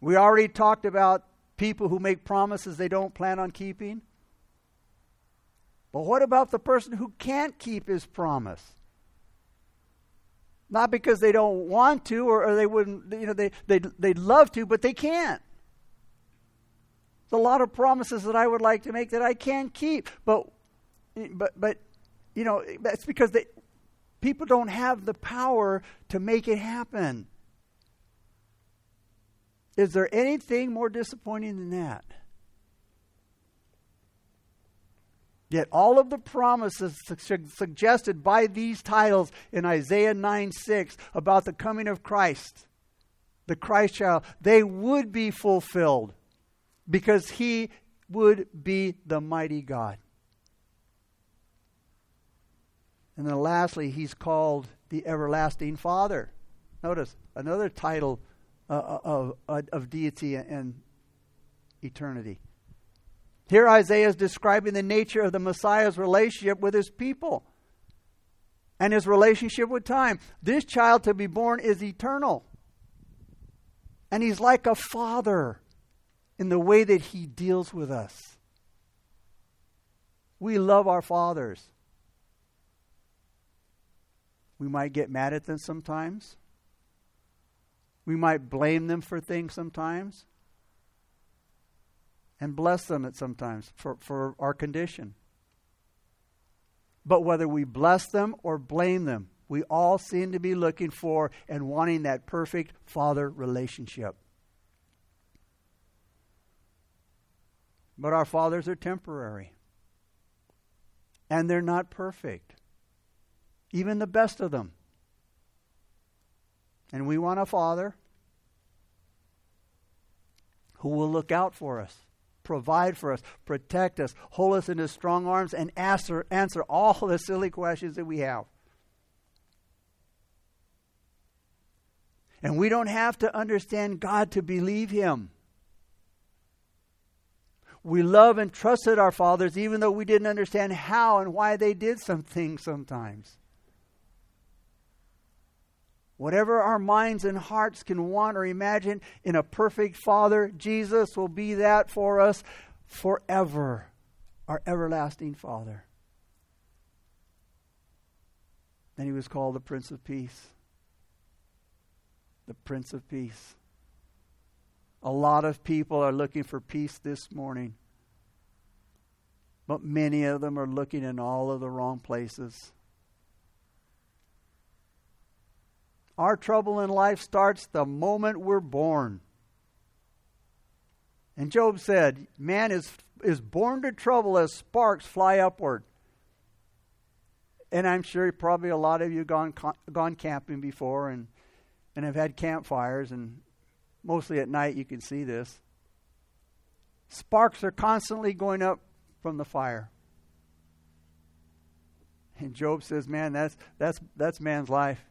[0.00, 1.24] We already talked about
[1.56, 4.00] people who make promises they don't plan on keeping.
[5.92, 8.74] But what about the person who can't keep his promise?
[10.70, 14.18] Not because they don't want to or, or they wouldn't, you know, they, they, they'd
[14.18, 15.42] love to, but they can't.
[17.28, 20.08] There's a lot of promises that I would like to make that I can't keep.
[20.24, 20.46] But,
[21.14, 21.78] but, but
[22.34, 23.46] you know, that's because they,
[24.20, 27.26] people don't have the power to make it happen.
[29.76, 32.04] Is there anything more disappointing than that?
[35.48, 41.44] Yet all of the promises su- suggested by these titles in Isaiah 9 6 about
[41.44, 42.68] the coming of Christ,
[43.48, 46.14] the Christ child, they would be fulfilled
[46.88, 47.70] because he
[48.08, 49.98] would be the mighty God.
[53.20, 56.30] And then lastly, he's called the everlasting Father.
[56.82, 58.18] Notice another title
[58.70, 60.80] uh, uh of, uh, of deity and
[61.82, 62.38] eternity.
[63.50, 67.44] Here Isaiah is describing the nature of the Messiah's relationship with his people
[68.78, 70.18] and his relationship with time.
[70.42, 72.46] This child to be born is eternal.
[74.10, 75.60] And he's like a father
[76.38, 78.38] in the way that He deals with us.
[80.38, 81.70] We love our fathers.
[84.60, 86.36] We might get mad at them sometimes.
[88.04, 90.26] We might blame them for things sometimes.
[92.38, 95.14] And bless them at sometimes for, for our condition.
[97.06, 101.30] But whether we bless them or blame them, we all seem to be looking for
[101.48, 104.14] and wanting that perfect father relationship.
[107.96, 109.54] But our fathers are temporary.
[111.30, 112.59] And they're not perfect.
[113.72, 114.72] Even the best of them.
[116.92, 117.94] And we want a father
[120.78, 121.94] who will look out for us,
[122.42, 126.94] provide for us, protect us, hold us in his strong arms, and answer, answer all
[126.94, 128.46] the silly questions that we have.
[132.42, 135.30] And we don't have to understand God to believe Him.
[137.82, 141.72] We love and trusted our fathers even though we didn't understand how and why they
[141.72, 143.38] did some things sometimes.
[146.20, 151.28] Whatever our minds and hearts can want or imagine in a perfect Father, Jesus will
[151.28, 152.44] be that for us
[152.84, 153.86] forever,
[154.46, 155.84] our everlasting Father.
[158.98, 160.48] Then he was called the Prince of Peace.
[162.46, 163.54] The Prince of Peace.
[165.02, 167.76] A lot of people are looking for peace this morning,
[169.66, 172.72] but many of them are looking in all of the wrong places.
[176.20, 179.20] Our trouble in life starts the moment we're born.
[181.34, 182.92] And Job said, Man is,
[183.24, 185.82] is born to trouble as sparks fly upward.
[187.72, 189.54] And I'm sure probably a lot of you gone
[189.90, 191.26] gone camping before and
[191.96, 193.38] and have had campfires and
[194.04, 195.62] mostly at night you can see this.
[197.08, 198.80] Sparks are constantly going up
[199.22, 199.88] from the fire.
[202.38, 205.02] And Job says, Man, that's that's that's man's life.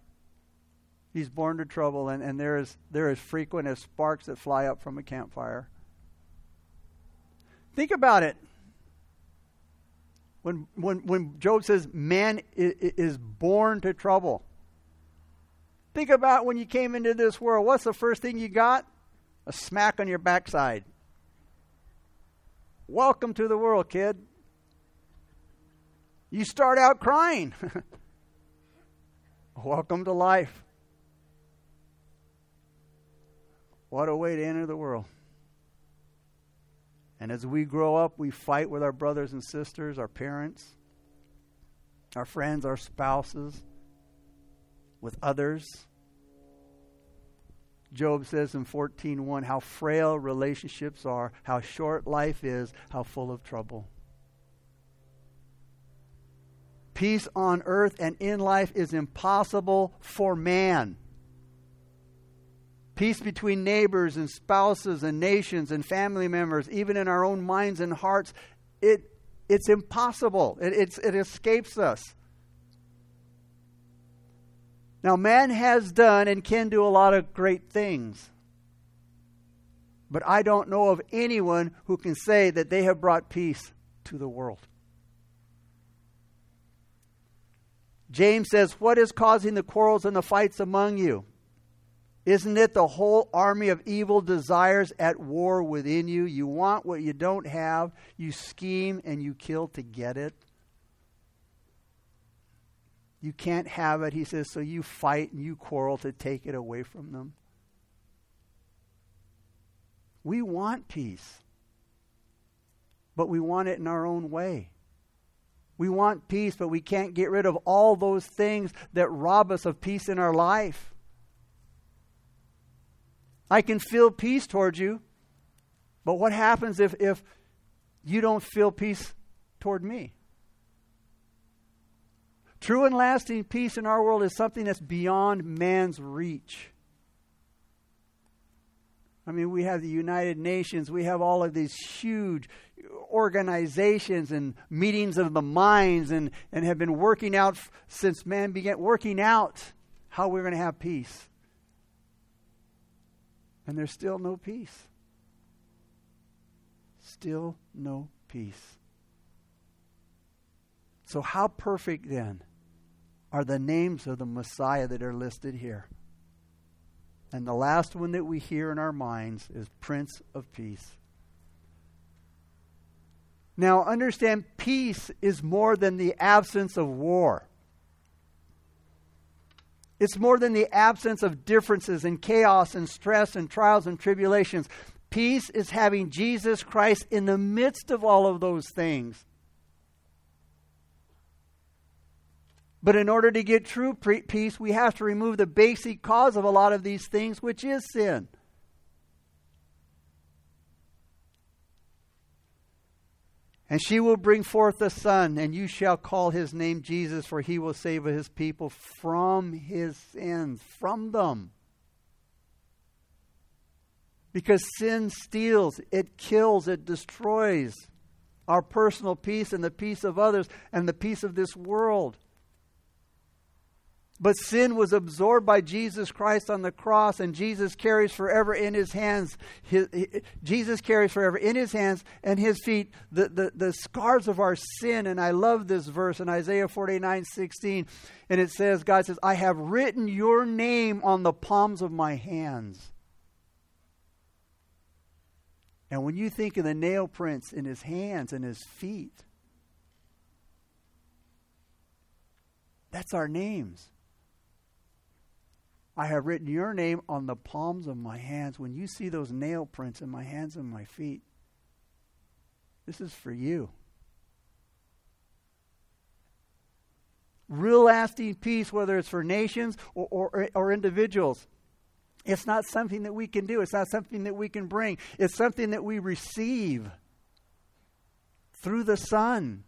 [1.14, 4.66] He's born to trouble, and, and there is there is frequent as sparks that fly
[4.66, 5.68] up from a campfire.
[7.76, 8.38] Think about it.
[10.44, 14.44] When when when Job says man is born to trouble.
[15.96, 17.66] Think about when you came into this world.
[17.66, 18.86] What's the first thing you got?
[19.48, 20.84] A smack on your backside.
[22.88, 24.18] Welcome to the world, kid.
[26.30, 27.56] You start out crying.
[29.64, 30.64] Welcome to life.
[33.90, 35.06] What a way to enter the world.
[37.20, 40.76] And as we grow up, we fight with our brothers and sisters, our parents,
[42.16, 43.62] our friends, our spouses,
[45.02, 45.88] with others.
[47.92, 53.44] Job says in 14:1 how frail relationships are, how short life is, how full of
[53.44, 53.88] trouble.
[56.94, 60.98] Peace on earth and in life is impossible for man.
[63.00, 67.80] Peace between neighbors and spouses and nations and family members, even in our own minds
[67.80, 68.34] and hearts,
[68.82, 69.10] it,
[69.48, 70.58] it's impossible.
[70.60, 72.04] It, it's, it escapes us.
[75.02, 78.32] Now, man has done and can do a lot of great things.
[80.12, 83.72] But I don't know of anyone who can say that they have brought peace
[84.04, 84.68] to the world.
[88.12, 91.24] James says, What is causing the quarrels and the fights among you?
[92.30, 96.26] Isn't it the whole army of evil desires at war within you?
[96.26, 100.36] You want what you don't have, you scheme and you kill to get it.
[103.20, 106.54] You can't have it, he says, so you fight and you quarrel to take it
[106.54, 107.34] away from them.
[110.24, 111.40] We want peace,
[113.16, 114.70] but we want it in our own way.
[115.80, 119.66] We want peace, but we can't get rid of all those things that rob us
[119.66, 120.94] of peace in our life.
[123.50, 125.02] I can feel peace towards you.
[126.06, 127.24] But what happens if, if
[128.04, 129.14] you don't feel peace
[129.60, 130.14] toward me?
[132.60, 136.70] True and lasting peace in our world is something that's beyond man's reach.
[139.26, 142.50] I mean, we have the United Nations, we have all of these huge
[143.12, 147.58] organizations and meetings of the minds, and, and have been working out
[147.88, 149.74] since man began working out
[150.10, 151.30] how we're going to have peace
[153.70, 154.88] and there's still no peace.
[156.98, 158.80] Still no peace.
[161.06, 162.42] So, how perfect then
[163.32, 165.86] are the names of the Messiah that are listed here?
[167.32, 170.98] And the last one that we hear in our minds is Prince of Peace.
[173.56, 177.48] Now, understand, peace is more than the absence of war.
[180.00, 184.70] It's more than the absence of differences and chaos and stress and trials and tribulations.
[185.10, 189.26] Peace is having Jesus Christ in the midst of all of those things.
[192.82, 196.46] But in order to get true peace, we have to remove the basic cause of
[196.46, 198.30] a lot of these things, which is sin.
[203.70, 207.42] And she will bring forth a son, and you shall call his name Jesus, for
[207.42, 211.52] he will save his people from his sins, from them.
[214.34, 217.76] Because sin steals, it kills, it destroys
[218.48, 222.18] our personal peace and the peace of others and the peace of this world.
[224.22, 228.74] But sin was absorbed by Jesus Christ on the cross, and Jesus carries forever in
[228.74, 229.38] his hands.
[229.64, 230.08] His, his,
[230.44, 234.58] Jesus carries forever in his hands and his feet the, the, the scars of our
[234.58, 235.08] sin.
[235.08, 237.88] And I love this verse in Isaiah 49 16.
[238.30, 242.16] And it says, God says, I have written your name on the palms of my
[242.16, 242.92] hands.
[245.90, 249.24] And when you think of the nail prints in his hands and his feet,
[252.92, 253.88] that's our names.
[256.00, 258.58] I have written your name on the palms of my hands.
[258.58, 261.22] When you see those nail prints in my hands and my feet,
[262.86, 263.68] this is for you.
[267.50, 271.46] Real lasting peace, whether it's for nations or, or, or individuals.
[272.24, 273.60] It's not something that we can do.
[273.60, 275.00] It's not something that we can bring.
[275.18, 276.90] It's something that we receive
[278.64, 279.66] through the Son.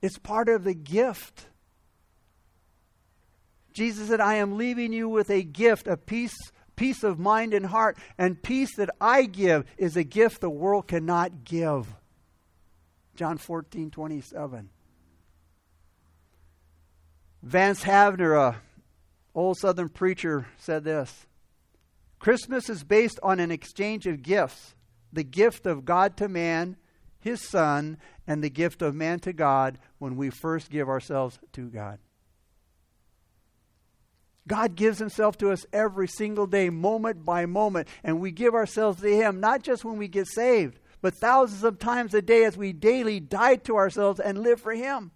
[0.00, 1.48] It's part of the gift
[3.74, 6.36] Jesus said, I am leaving you with a gift, a peace,
[6.76, 7.98] peace of mind and heart.
[8.16, 11.92] And peace that I give is a gift the world cannot give.
[13.16, 14.70] John 14, 27.
[17.42, 18.56] Vance Havner, a
[19.34, 21.26] old southern preacher, said this
[22.18, 24.74] Christmas is based on an exchange of gifts
[25.12, 26.76] the gift of God to man,
[27.20, 31.68] his Son, and the gift of man to God when we first give ourselves to
[31.68, 31.98] God.
[34.46, 39.00] God gives Himself to us every single day, moment by moment, and we give ourselves
[39.00, 42.56] to Him not just when we get saved, but thousands of times a day as
[42.56, 45.12] we daily die to ourselves and live for Him.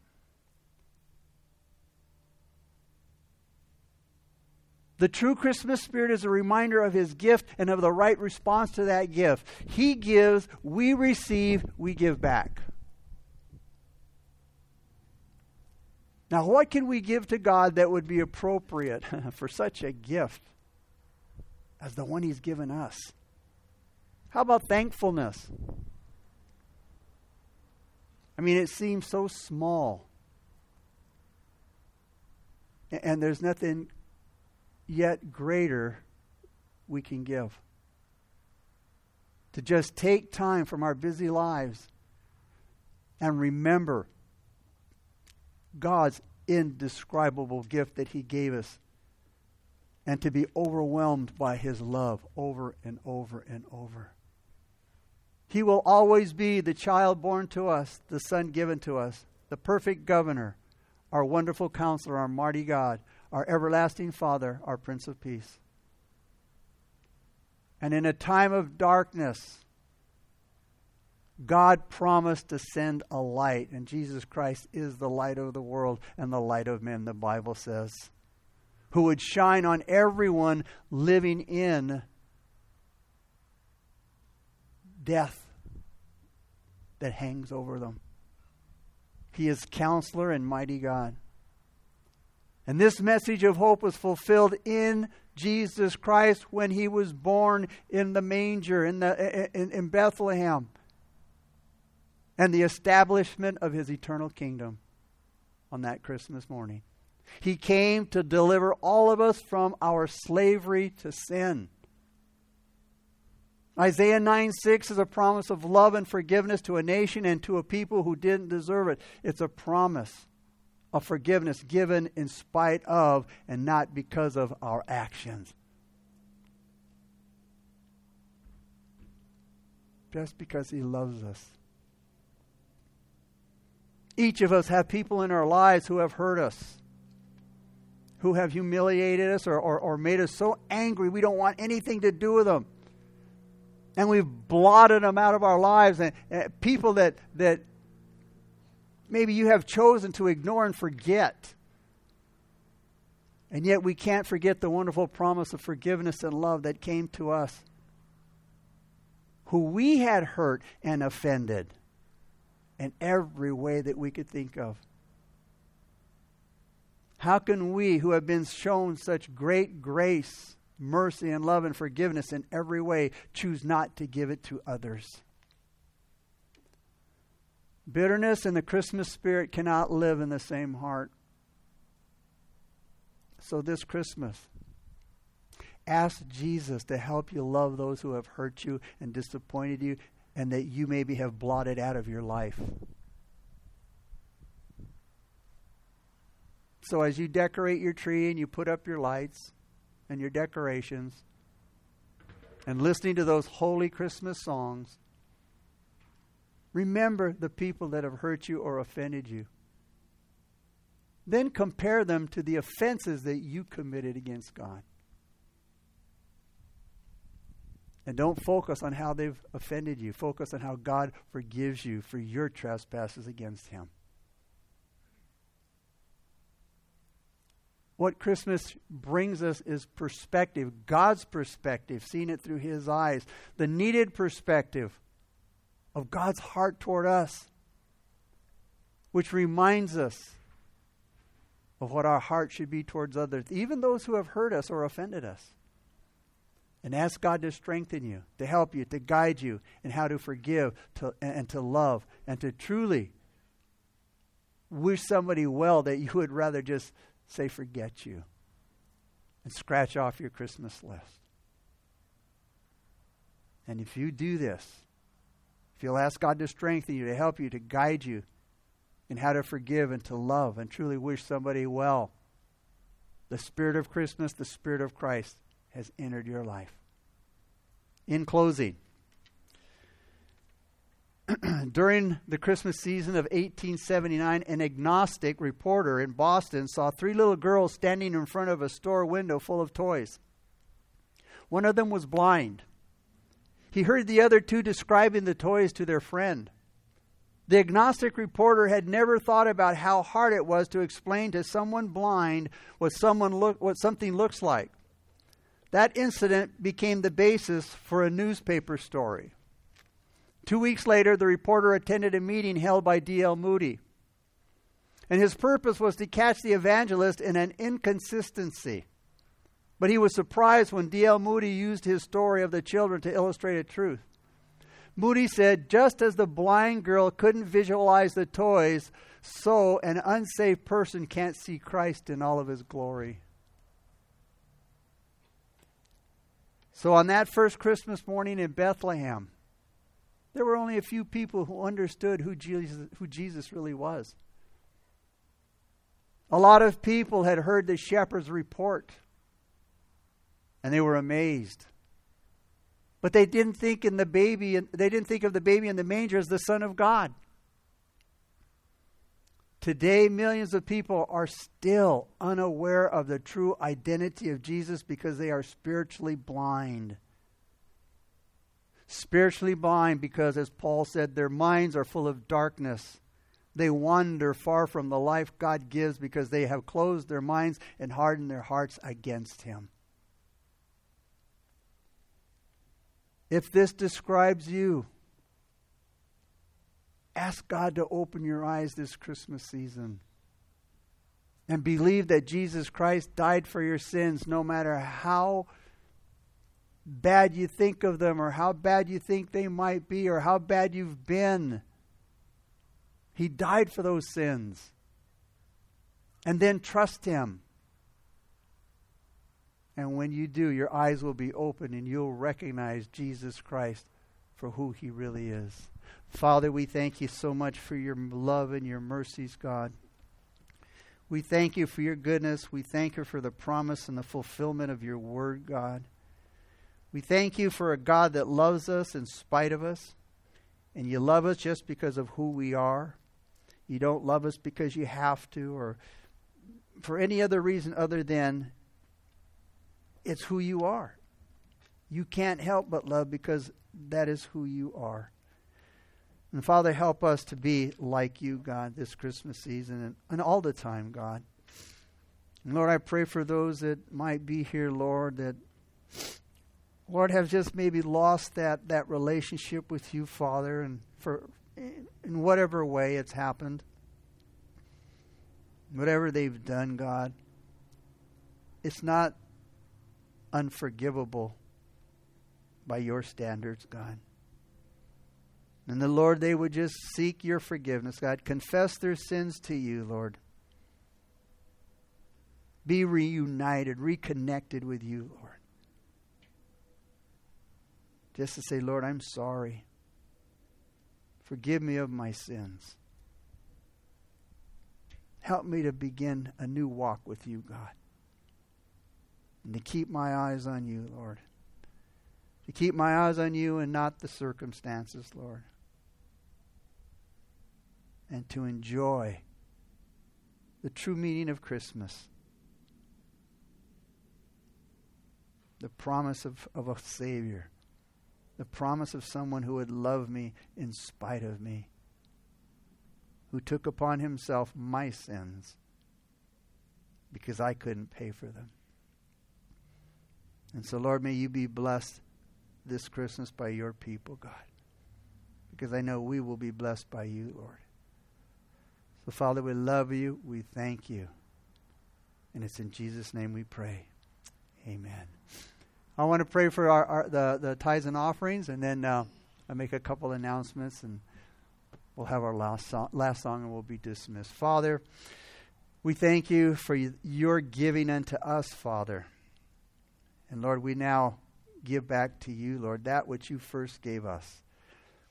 [4.99, 8.73] The true Christmas spirit is a reminder of His gift and of the right response
[8.73, 9.47] to that gift.
[9.69, 12.63] He gives, we receive, we give back.
[16.31, 20.43] Now, what can we give to God that would be appropriate for such a gift
[21.81, 23.13] as the one He's given us?
[24.31, 25.49] How about thankfulness?
[28.37, 30.07] I mean, it seems so small.
[32.91, 33.91] And there's nothing
[34.87, 35.99] yet greater
[36.87, 37.59] we can give.
[39.53, 41.89] To just take time from our busy lives
[43.21, 44.07] and remember
[45.79, 48.79] God's indescribable gift that He gave us
[50.07, 54.13] and to be overwhelmed by His love over and over and over.
[55.49, 59.57] He will always be the child born to us, the son given to us, the
[59.57, 60.57] perfect governor,
[61.11, 63.01] our wonderful counselor, our mighty God,
[63.33, 65.59] our everlasting Father, our Prince of Peace.
[67.81, 69.65] And in a time of darkness,
[71.45, 76.01] God promised to send a light, and Jesus Christ is the light of the world
[76.17, 77.93] and the light of men, the Bible says,
[78.91, 82.03] who would shine on everyone living in
[85.05, 85.47] death
[86.99, 88.01] that hangs over them.
[89.33, 91.15] He is counselor and mighty God.
[92.67, 98.13] And this message of hope was fulfilled in Jesus Christ when he was born in
[98.13, 100.69] the manger in, the, in, in Bethlehem
[102.39, 104.79] and the establishment of his eternal kingdom
[105.73, 106.83] on that Christmas morning.
[107.41, 111.69] He came to deliver all of us from our slavery to sin.
[113.79, 117.59] Isaiah 9 6 is a promise of love and forgiveness to a nation and to
[117.59, 119.01] a people who didn't deserve it.
[119.23, 120.27] It's a promise
[120.93, 125.53] of forgiveness given in spite of and not because of our actions.
[130.13, 131.58] Just because He loves us.
[134.19, 136.83] Each of us have people in our lives who have hurt us,
[138.19, 142.01] who have humiliated us or, or, or made us so angry we don't want anything
[142.01, 142.67] to do with them.
[143.97, 146.01] And we've blotted them out of our lives.
[146.01, 147.61] And, and people that, that
[149.09, 151.55] maybe you have chosen to ignore and forget.
[153.53, 157.31] And yet we can't forget the wonderful promise of forgiveness and love that came to
[157.31, 157.63] us,
[159.47, 161.73] who we had hurt and offended
[162.79, 164.77] in every way that we could think of.
[167.19, 172.33] How can we, who have been shown such great grace, mercy, and love and forgiveness
[172.33, 175.23] in every way, choose not to give it to others?
[177.91, 181.11] Bitterness and the Christmas spirit cannot live in the same heart.
[183.41, 184.47] So, this Christmas,
[185.87, 189.97] ask Jesus to help you love those who have hurt you and disappointed you
[190.39, 192.61] and that you maybe have blotted out of your life.
[196.83, 199.53] So as you decorate your tree and you put up your lights
[200.09, 201.25] and your decorations,
[202.69, 204.99] and listening to those holy Christmas songs,
[206.73, 209.47] remember the people that have hurt you or offended you.
[211.27, 214.83] Then compare them to the offenses that you committed against God.
[218.09, 220.15] And don't focus on how they've offended you.
[220.15, 223.91] Focus on how God forgives you for your trespasses against Him.
[227.99, 233.27] What Christmas brings us is perspective, God's perspective, seeing it through His eyes,
[233.59, 234.99] the needed perspective
[235.95, 237.51] of God's heart toward us,
[239.13, 240.37] which reminds us
[241.79, 244.85] of what our heart should be towards others, even those who have hurt us or
[244.85, 245.53] offended us.
[246.85, 250.19] And ask God to strengthen you, to help you, to guide you in how to
[250.19, 253.11] forgive to, and to love, and to truly
[254.71, 256.93] wish somebody well that you would rather just
[257.27, 258.23] say, forget you,
[259.45, 261.21] and scratch off your Christmas list.
[263.67, 264.83] And if you do this,
[265.77, 268.23] if you'll ask God to strengthen you, to help you, to guide you,
[269.11, 272.13] in how to forgive and to love and truly wish somebody well.
[273.31, 275.37] The Spirit of Christmas, the Spirit of Christ
[275.79, 276.77] has entered your life.
[278.09, 278.75] In closing,
[281.71, 287.75] during the Christmas season of 1879, an agnostic reporter in Boston saw three little girls
[287.75, 290.19] standing in front of a store window full of toys.
[291.49, 292.65] One of them was blind.
[293.71, 296.51] He heard the other two describing the toys to their friend.
[297.47, 301.87] The agnostic reporter had never thought about how hard it was to explain to someone
[301.87, 302.49] blind
[302.79, 304.73] what someone look, what something looks like.
[305.71, 309.33] That incident became the basis for a newspaper story.
[310.47, 313.37] Two weeks later, the reporter attended a meeting held by D.L.
[313.37, 313.79] Moody.
[315.11, 318.87] And his purpose was to catch the evangelist in an inconsistency.
[319.79, 321.19] But he was surprised when D.L.
[321.19, 324.01] Moody used his story of the children to illustrate a truth.
[324.97, 328.91] Moody said, just as the blind girl couldn't visualize the toys,
[329.23, 333.21] so an unsaved person can't see Christ in all of his glory.
[336.79, 339.31] So on that first Christmas morning in Bethlehem,
[340.33, 344.15] there were only a few people who understood who Jesus, who Jesus really was.
[346.31, 348.93] A lot of people had heard the shepherd's report,
[350.63, 351.67] and they were amazed.
[353.01, 355.83] But they didn't think in the baby they didn't think of the baby in the
[355.83, 357.13] manger as the son of God.
[359.61, 365.31] Today millions of people are still unaware of the true identity of Jesus because they
[365.31, 366.97] are spiritually blind.
[368.87, 373.01] Spiritually blind because as Paul said their minds are full of darkness.
[373.57, 377.93] They wander far from the life God gives because they have closed their minds and
[377.93, 379.69] hardened their hearts against him.
[383.29, 384.87] If this describes you,
[387.19, 390.01] ask God to open your eyes this Christmas season
[391.49, 395.47] and believe that Jesus Christ died for your sins no matter how
[396.87, 400.39] bad you think of them or how bad you think they might be or how
[400.39, 401.63] bad you've been.
[403.15, 404.71] He died for those sins.
[406.25, 407.41] And then trust Him.
[409.77, 413.87] And when you do, your eyes will be open and you'll recognize Jesus Christ
[414.35, 415.69] for who he really is.
[416.09, 419.73] Father, we thank you so much for your love and your mercies, God.
[421.11, 422.53] We thank you for your goodness.
[422.53, 425.85] We thank you for the promise and the fulfillment of your word, God.
[426.93, 429.95] We thank you for a God that loves us in spite of us.
[430.75, 432.97] And you love us just because of who we are.
[433.67, 435.77] You don't love us because you have to or
[436.83, 438.53] for any other reason other than
[440.05, 440.97] it's who you are.
[441.91, 443.51] You can't help but love because
[443.89, 445.11] that is who you are.
[446.33, 450.41] And Father, help us to be like you, God, this Christmas season and, and all
[450.41, 451.23] the time, God.
[452.45, 455.37] And Lord, I pray for those that might be here, Lord, that
[456.89, 462.65] Lord have just maybe lost that, that relationship with you, Father, and for in whatever
[462.65, 463.63] way it's happened.
[465.73, 467.13] Whatever they've done, God.
[468.63, 469.15] It's not
[470.33, 471.37] unforgivable
[472.67, 473.99] by your standards, God.
[475.69, 478.25] And the Lord, they would just seek your forgiveness, God.
[478.25, 480.17] Confess their sins to you, Lord.
[482.67, 485.37] Be reunited, reconnected with you, Lord.
[488.17, 489.67] Just to say, Lord, I'm sorry.
[491.25, 492.77] Forgive me of my sins.
[495.21, 497.69] Help me to begin a new walk with you, God.
[499.45, 501.19] And to keep my eyes on you, Lord.
[502.47, 505.43] To keep my eyes on you and not the circumstances, Lord.
[508.11, 509.21] And to enjoy
[510.63, 512.09] the true meaning of Christmas.
[515.61, 517.51] The promise of, of a Savior.
[518.39, 521.69] The promise of someone who would love me in spite of me.
[523.31, 525.57] Who took upon himself my sins
[527.13, 528.51] because I couldn't pay for them.
[530.55, 532.01] And so, Lord, may you be blessed
[532.65, 534.33] this Christmas by your people, God.
[535.51, 537.59] Because I know we will be blessed by you, Lord.
[539.15, 540.19] Father, we love you.
[540.25, 541.09] We thank you.
[542.35, 543.87] And it's in Jesus' name we pray.
[544.67, 545.07] Amen.
[545.97, 549.05] I want to pray for our, our the, the tithes and offerings, and then uh,
[549.49, 551.01] I make a couple announcements, and
[551.97, 554.31] we'll have our last song, last song, and we'll be dismissed.
[554.31, 554.81] Father,
[555.83, 559.07] we thank you for your giving unto us, Father.
[560.31, 561.19] And Lord, we now
[561.65, 564.43] give back to you, Lord, that which you first gave us.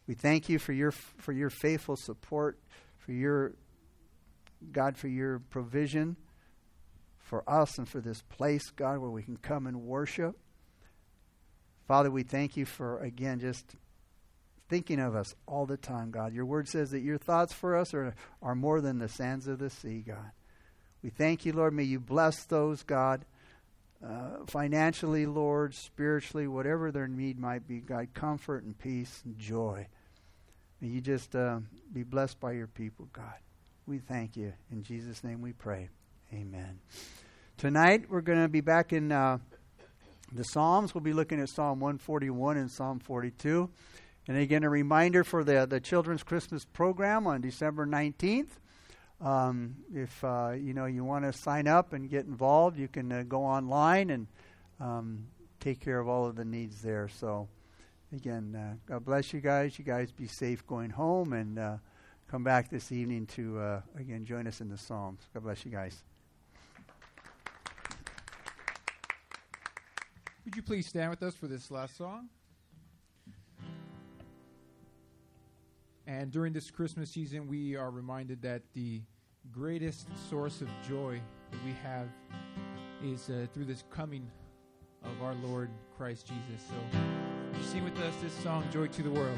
[0.08, 2.60] We thank you for your for your faithful support,
[3.00, 3.54] for your
[4.72, 6.18] God, for your provision
[7.28, 10.38] for us and for this place, God, where we can come and worship.
[11.88, 13.76] Father, we thank you for, again, just
[14.70, 16.34] thinking of us all the time, God.
[16.34, 19.60] Your word says that your thoughts for us are, are more than the sands of
[19.60, 20.32] the sea, God.
[21.04, 21.74] We thank you, Lord.
[21.74, 23.26] May you bless those, God,
[24.06, 29.88] uh, financially, Lord, spiritually, whatever their need might be, God, comfort and peace and joy.
[30.82, 31.60] May you just uh,
[31.94, 33.36] be blessed by your people, God.
[33.88, 34.52] We thank you.
[34.70, 35.88] In Jesus' name we pray.
[36.34, 36.80] Amen.
[37.56, 39.38] Tonight we're going to be back in uh,
[40.34, 40.94] the Psalms.
[40.94, 43.70] We'll be looking at Psalm 141 and Psalm 42.
[44.28, 48.50] And again, a reminder for the, the children's Christmas program on December 19th.
[49.22, 53.10] Um, if uh, you know you want to sign up and get involved, you can
[53.10, 54.28] uh, go online and
[54.82, 55.28] um,
[55.62, 57.08] take care of all of the needs there.
[57.08, 57.48] So,
[58.14, 59.80] again, uh, God bless you guys.
[59.80, 61.78] You guys be safe going home and uh,
[62.30, 65.22] come back this evening to, uh, again, join us in the Psalms.
[65.34, 66.04] God bless you guys.
[70.46, 72.30] Would you please stand with us for this last song?
[76.06, 79.02] And during this Christmas season, we are reminded that the
[79.52, 81.20] greatest source of joy
[81.52, 82.08] that we have
[83.04, 84.30] is uh, through this coming
[85.04, 86.66] of our Lord Christ Jesus.
[86.70, 89.38] So, sing with us this song, Joy to the World.